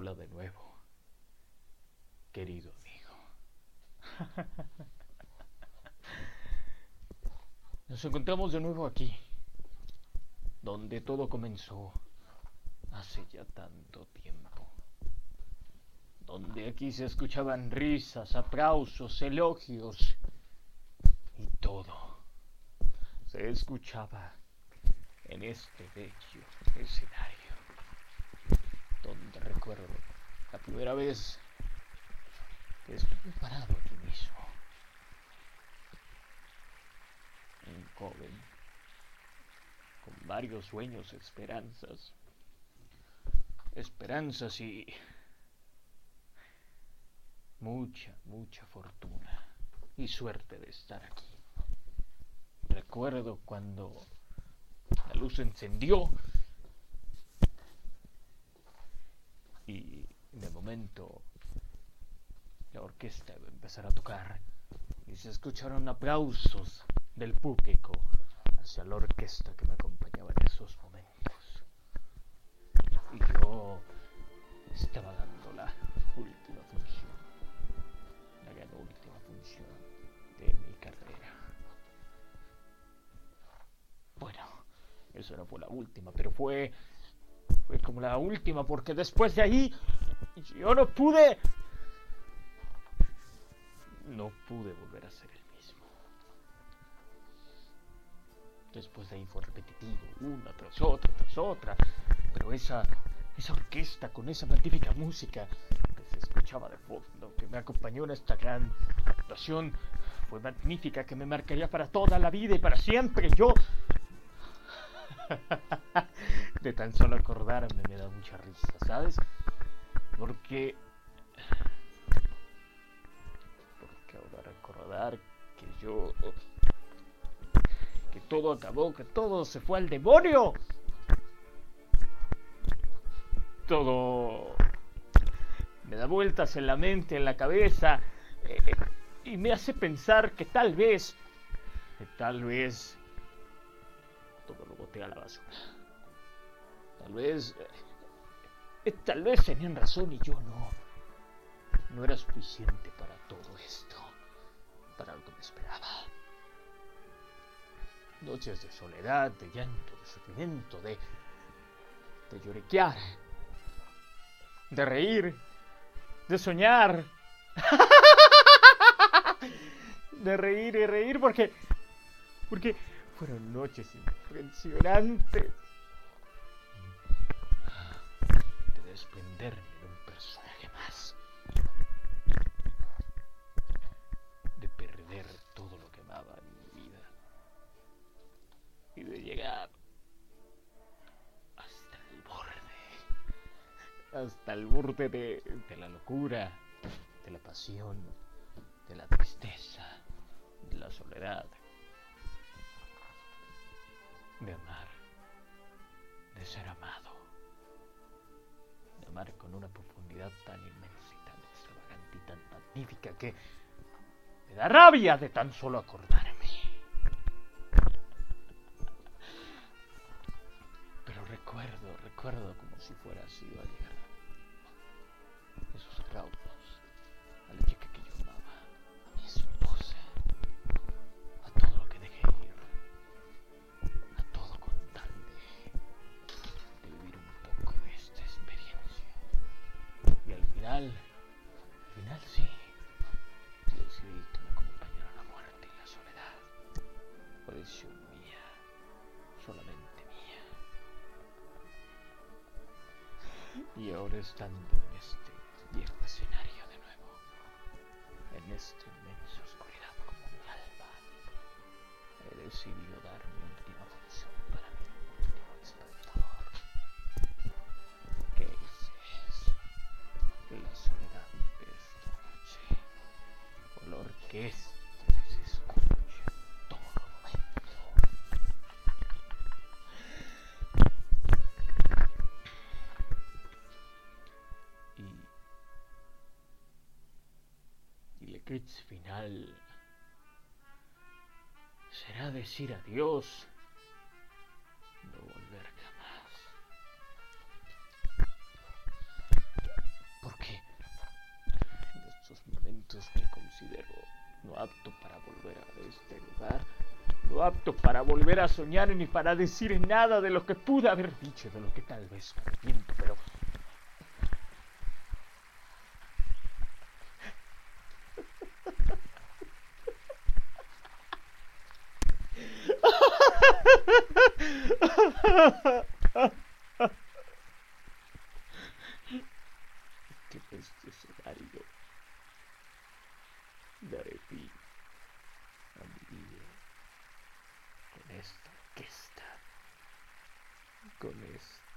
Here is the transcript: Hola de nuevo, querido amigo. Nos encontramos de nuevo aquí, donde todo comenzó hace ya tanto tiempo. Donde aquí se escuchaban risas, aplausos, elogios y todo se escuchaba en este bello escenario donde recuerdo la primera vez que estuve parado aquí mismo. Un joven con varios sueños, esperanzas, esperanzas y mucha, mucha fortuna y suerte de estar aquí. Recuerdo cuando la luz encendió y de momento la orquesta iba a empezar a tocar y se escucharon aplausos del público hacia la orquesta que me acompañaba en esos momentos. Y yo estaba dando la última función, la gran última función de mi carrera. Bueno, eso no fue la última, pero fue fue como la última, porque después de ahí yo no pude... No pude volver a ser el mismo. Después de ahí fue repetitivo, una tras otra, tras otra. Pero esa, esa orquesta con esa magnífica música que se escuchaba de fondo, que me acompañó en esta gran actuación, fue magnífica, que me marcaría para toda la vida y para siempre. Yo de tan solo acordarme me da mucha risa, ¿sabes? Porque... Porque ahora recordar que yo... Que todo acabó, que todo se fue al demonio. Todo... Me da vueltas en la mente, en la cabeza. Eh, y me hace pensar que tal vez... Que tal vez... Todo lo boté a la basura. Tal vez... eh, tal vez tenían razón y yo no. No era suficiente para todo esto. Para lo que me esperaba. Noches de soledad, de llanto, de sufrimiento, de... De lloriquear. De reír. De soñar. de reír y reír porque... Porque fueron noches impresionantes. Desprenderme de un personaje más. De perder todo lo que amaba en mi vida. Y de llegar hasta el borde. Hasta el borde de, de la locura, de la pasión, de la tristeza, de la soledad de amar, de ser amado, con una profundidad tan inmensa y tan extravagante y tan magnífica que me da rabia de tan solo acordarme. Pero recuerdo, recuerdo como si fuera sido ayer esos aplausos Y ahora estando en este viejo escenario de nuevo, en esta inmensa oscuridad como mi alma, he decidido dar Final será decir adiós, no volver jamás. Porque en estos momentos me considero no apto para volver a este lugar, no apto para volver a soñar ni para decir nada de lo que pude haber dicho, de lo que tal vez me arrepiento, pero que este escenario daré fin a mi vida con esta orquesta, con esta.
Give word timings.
Hola 0.00 0.14
de 0.14 0.28
nuevo, 0.28 0.76
querido 2.30 2.72
amigo. 2.72 3.10
Nos 7.88 8.04
encontramos 8.04 8.52
de 8.52 8.60
nuevo 8.60 8.86
aquí, 8.86 9.12
donde 10.62 11.00
todo 11.00 11.28
comenzó 11.28 11.92
hace 12.92 13.26
ya 13.32 13.44
tanto 13.44 14.06
tiempo. 14.22 14.68
Donde 16.20 16.68
aquí 16.68 16.92
se 16.92 17.06
escuchaban 17.06 17.68
risas, 17.68 18.36
aplausos, 18.36 19.20
elogios 19.20 20.16
y 21.38 21.46
todo 21.58 22.22
se 23.26 23.48
escuchaba 23.48 24.36
en 25.24 25.42
este 25.42 25.90
bello 25.92 26.46
escenario 26.76 27.37
donde 29.14 29.40
recuerdo 29.40 29.86
la 30.52 30.58
primera 30.58 30.94
vez 30.94 31.38
que 32.86 32.94
estuve 32.94 33.32
parado 33.40 33.64
aquí 33.64 33.94
mismo. 34.04 34.38
Un 37.66 37.84
joven 37.94 38.42
con 40.04 40.14
varios 40.26 40.66
sueños, 40.66 41.12
esperanzas, 41.12 42.12
esperanzas 43.74 44.60
y 44.60 44.86
mucha, 47.60 48.14
mucha 48.24 48.64
fortuna 48.66 49.46
y 49.96 50.08
suerte 50.08 50.58
de 50.58 50.70
estar 50.70 51.02
aquí. 51.04 51.26
Recuerdo 52.68 53.40
cuando 53.44 54.06
la 55.08 55.14
luz 55.14 55.38
encendió 55.38 56.10
y 59.66 60.06
de 60.40 60.50
momento 60.50 61.22
la 62.72 62.82
orquesta 62.82 63.34
iba 63.36 63.48
a 63.48 63.50
empezar 63.50 63.86
a 63.86 63.90
tocar 63.90 64.40
y 65.06 65.16
se 65.16 65.30
escucharon 65.30 65.88
aplausos 65.88 66.84
del 67.16 67.34
público 67.34 67.92
hacia 68.60 68.84
la 68.84 68.96
orquesta 68.96 69.54
que 69.56 69.66
me 69.66 69.74
acompañaba 69.74 70.30
en 70.38 70.46
esos 70.46 70.76
momentos. 70.82 71.64
Y 73.14 73.18
yo 73.18 73.80
estaba 74.74 75.12
dando 75.14 75.52
la 75.54 75.74
última 76.16 76.62
función, 76.70 77.10
la 78.44 78.52
gran 78.52 78.68
última 78.74 79.18
función 79.20 79.66
de 80.38 80.54
mi 80.54 80.74
carrera. 80.74 81.34
Bueno, 84.18 84.40
eso 85.14 85.36
no 85.36 85.46
fue 85.46 85.60
la 85.60 85.68
última, 85.68 86.12
pero 86.12 86.30
fue 86.30 86.72
fue 87.68 87.78
como 87.80 88.00
la 88.00 88.16
última, 88.16 88.66
porque 88.66 88.94
después 88.94 89.34
de 89.34 89.42
ahí 89.42 89.74
yo 90.42 90.74
no 90.74 90.86
pude... 90.86 91.38
No 94.06 94.30
pude 94.48 94.72
volver 94.72 95.04
a 95.04 95.10
ser 95.10 95.30
el 95.30 95.56
mismo. 95.56 95.84
Después 98.72 99.10
de 99.10 99.16
ahí 99.16 99.26
fue 99.26 99.42
repetitivo, 99.42 99.98
una 100.20 100.50
tras 100.52 100.80
otra, 100.80 101.12
tras 101.14 101.38
otra. 101.38 101.76
Pero 102.32 102.52
esa, 102.52 102.82
esa 103.36 103.52
orquesta 103.52 104.08
con 104.08 104.28
esa 104.28 104.46
magnífica 104.46 104.92
música 104.92 105.46
que 105.46 106.04
se 106.10 106.18
escuchaba 106.18 106.68
de 106.68 106.78
fondo, 106.78 107.34
que 107.36 107.46
me 107.48 107.58
acompañó 107.58 108.04
en 108.04 108.12
esta 108.12 108.36
gran 108.36 108.72
actuación, 109.04 109.74
fue 110.30 110.40
magnífica, 110.40 111.04
que 111.04 111.16
me 111.16 111.26
marcaría 111.26 111.68
para 111.68 111.88
toda 111.88 112.18
la 112.18 112.30
vida 112.30 112.54
y 112.54 112.58
para 112.58 112.76
siempre. 112.76 113.28
Yo 113.36 113.52
de 116.62 116.72
tan 116.72 116.92
solo 116.92 117.16
acordarme 117.16 117.82
me 117.88 117.96
da 117.96 118.08
mucha 118.08 118.36
risa, 118.38 118.72
¿sabes? 118.86 119.16
Porque... 120.18 120.74
Porque 123.80 124.16
ahora 124.16 124.50
recordar 124.50 125.18
que 125.56 125.66
yo... 125.80 126.12
Que 128.12 128.20
todo 128.22 128.52
acabó, 128.52 128.92
que 128.92 129.04
todo 129.04 129.44
se 129.44 129.60
fue 129.60 129.78
al 129.78 129.88
demonio. 129.88 130.54
Todo... 133.68 134.56
Me 135.84 135.96
da 135.96 136.06
vueltas 136.06 136.56
en 136.56 136.66
la 136.66 136.76
mente, 136.76 137.16
en 137.16 137.24
la 137.24 137.36
cabeza. 137.36 138.00
Eh, 138.44 138.58
y 139.24 139.36
me 139.36 139.52
hace 139.52 139.72
pensar 139.72 140.32
que 140.32 140.44
tal 140.44 140.74
vez... 140.74 141.14
Que 141.98 142.06
tal 142.16 142.44
vez... 142.44 142.96
Todo 144.46 144.66
lo 144.66 144.74
boté 144.74 145.02
a 145.02 145.08
la 145.08 145.16
basura. 145.16 145.46
Tal 146.98 147.12
vez... 147.12 147.54
eh, 147.58 147.66
tal 148.92 149.22
vez 149.22 149.44
tenían 149.44 149.76
razón 149.76 150.12
y 150.12 150.18
yo 150.18 150.34
no. 150.34 150.70
No 151.90 152.04
era 152.04 152.16
suficiente 152.16 152.90
para 152.98 153.14
todo 153.28 153.56
esto. 153.58 153.96
Para 154.96 155.14
lo 155.14 155.24
que 155.24 155.32
me 155.32 155.40
esperaba. 155.40 155.86
Noches 158.20 158.62
de 158.62 158.72
soledad, 158.72 159.30
de 159.32 159.50
llanto, 159.50 159.96
de 159.98 160.06
sufrimiento, 160.06 160.80
de... 160.82 160.98
De 162.30 162.40
lloriquear. 162.44 162.96
De 164.70 164.84
reír. 164.84 165.34
De 166.28 166.38
soñar. 166.38 167.04
de 170.12 170.36
reír 170.36 170.76
y 170.76 170.86
reír 170.86 171.20
porque... 171.20 171.52
Porque 172.50 172.76
fueron 173.18 173.52
noches 173.52 173.88
impresionantes. 173.94 175.52
Desprenderme 178.98 179.62
de 179.80 179.86
un 179.86 179.96
personaje 180.06 180.68
más. 180.70 181.14
De 184.60 184.68
perder 184.70 185.24
todo 185.54 185.78
lo 185.78 185.88
que 185.92 186.00
amaba 186.00 186.34
en 186.36 186.56
mi 186.56 186.64
vida. 186.82 186.98
Y 188.96 189.04
de 189.04 189.22
llegar 189.22 189.70
hasta 191.56 191.96
el 192.10 192.22
borde. 192.22 192.50
Hasta 194.26 194.52
el 194.52 194.66
borde 194.66 195.08
de, 195.08 195.42
de 195.68 195.76
la 195.76 195.88
locura, 195.88 196.50
de 197.24 197.30
la 197.30 197.38
pasión, 197.38 197.96
de 198.88 198.96
la 198.96 199.06
tristeza, 199.06 199.86
de 200.70 200.76
la 200.76 200.90
soledad 200.90 201.46
de 204.40 204.52
amar, 204.52 204.86
de 206.36 206.46
ser 206.46 206.68
amado, 206.68 207.17
con 209.26 209.52
una 209.52 209.66
profundidad 209.68 210.30
tan 210.46 210.60
inmensa 210.60 211.12
y 211.12 211.24
tan 211.26 211.36
extravagante 211.50 212.16
y 212.16 212.20
tan 212.26 212.38
magnífica 212.52 213.10
que 213.18 213.34
me 214.48 214.54
da 214.54 214.68
rabia 214.68 215.16
de 215.16 215.28
tan 215.30 215.52
solo 215.52 215.78
acordarme. 215.78 216.46
Pero 221.04 221.24
recuerdo, 221.24 221.96
recuerdo 222.04 222.56
como 222.58 222.78
si 222.78 222.94
fuera 222.94 223.28
sido 223.28 223.60
ayer 223.60 223.98
esos 225.74 226.00
aplausos 226.00 226.47
Y 253.78 253.92
ahora 253.92 254.18
estando 254.18 254.58
en 254.72 254.96
este 254.98 255.30
viejo 255.72 255.94
escenario 256.04 256.66
de 256.66 256.78
nuevo, 256.82 257.14
en 258.34 258.52
esta 258.52 258.84
inmensa 258.90 259.40
oscuridad 259.46 259.94
como 260.04 260.18
mi 260.18 260.42
alma, 260.50 260.90
he 262.26 262.42
decidido 262.42 263.00
dar 263.04 263.22
Final 288.48 289.54
será 291.90 292.30
decir 292.30 292.72
adiós, 292.72 293.46
no 295.04 295.20
volver 295.20 295.66
jamás. 295.82 296.32
Porque 300.22 300.54
en 300.54 302.08
estos 302.08 302.46
momentos 302.46 303.10
me 303.14 303.30
considero 303.32 303.94
no 304.44 304.56
apto 304.56 304.92
para 305.02 305.18
volver 305.18 305.58
a 305.58 305.80
este 305.86 306.18
lugar, 306.32 306.60
no 307.28 307.42
apto 307.42 307.76
para 307.76 308.00
volver 308.00 308.40
a 308.40 308.48
soñar 308.48 308.88
ni 308.96 309.06
para 309.06 309.36
decir 309.36 309.78
nada 309.86 310.22
de 310.22 310.30
lo 310.30 310.46
que 310.46 310.54
pude 310.54 310.88
haber 310.88 311.14
dicho, 311.20 311.50
de 311.50 311.60
lo 311.60 311.70
que 311.74 311.82
tal 311.82 312.08
vez 312.08 312.34
me 312.36 312.42
arrepiento, 312.44 312.94
pero 312.96 313.14
que 330.30 330.38
este 330.56 330.88
escenario 330.88 331.60
daré 333.80 334.18
fin 334.28 334.50
a 335.76 335.84
mi 335.84 336.00
vida 336.16 336.46
con 337.92 338.10
esta 338.16 338.50
orquesta, 338.50 339.26
con 340.98 341.16
esta. 341.34 341.67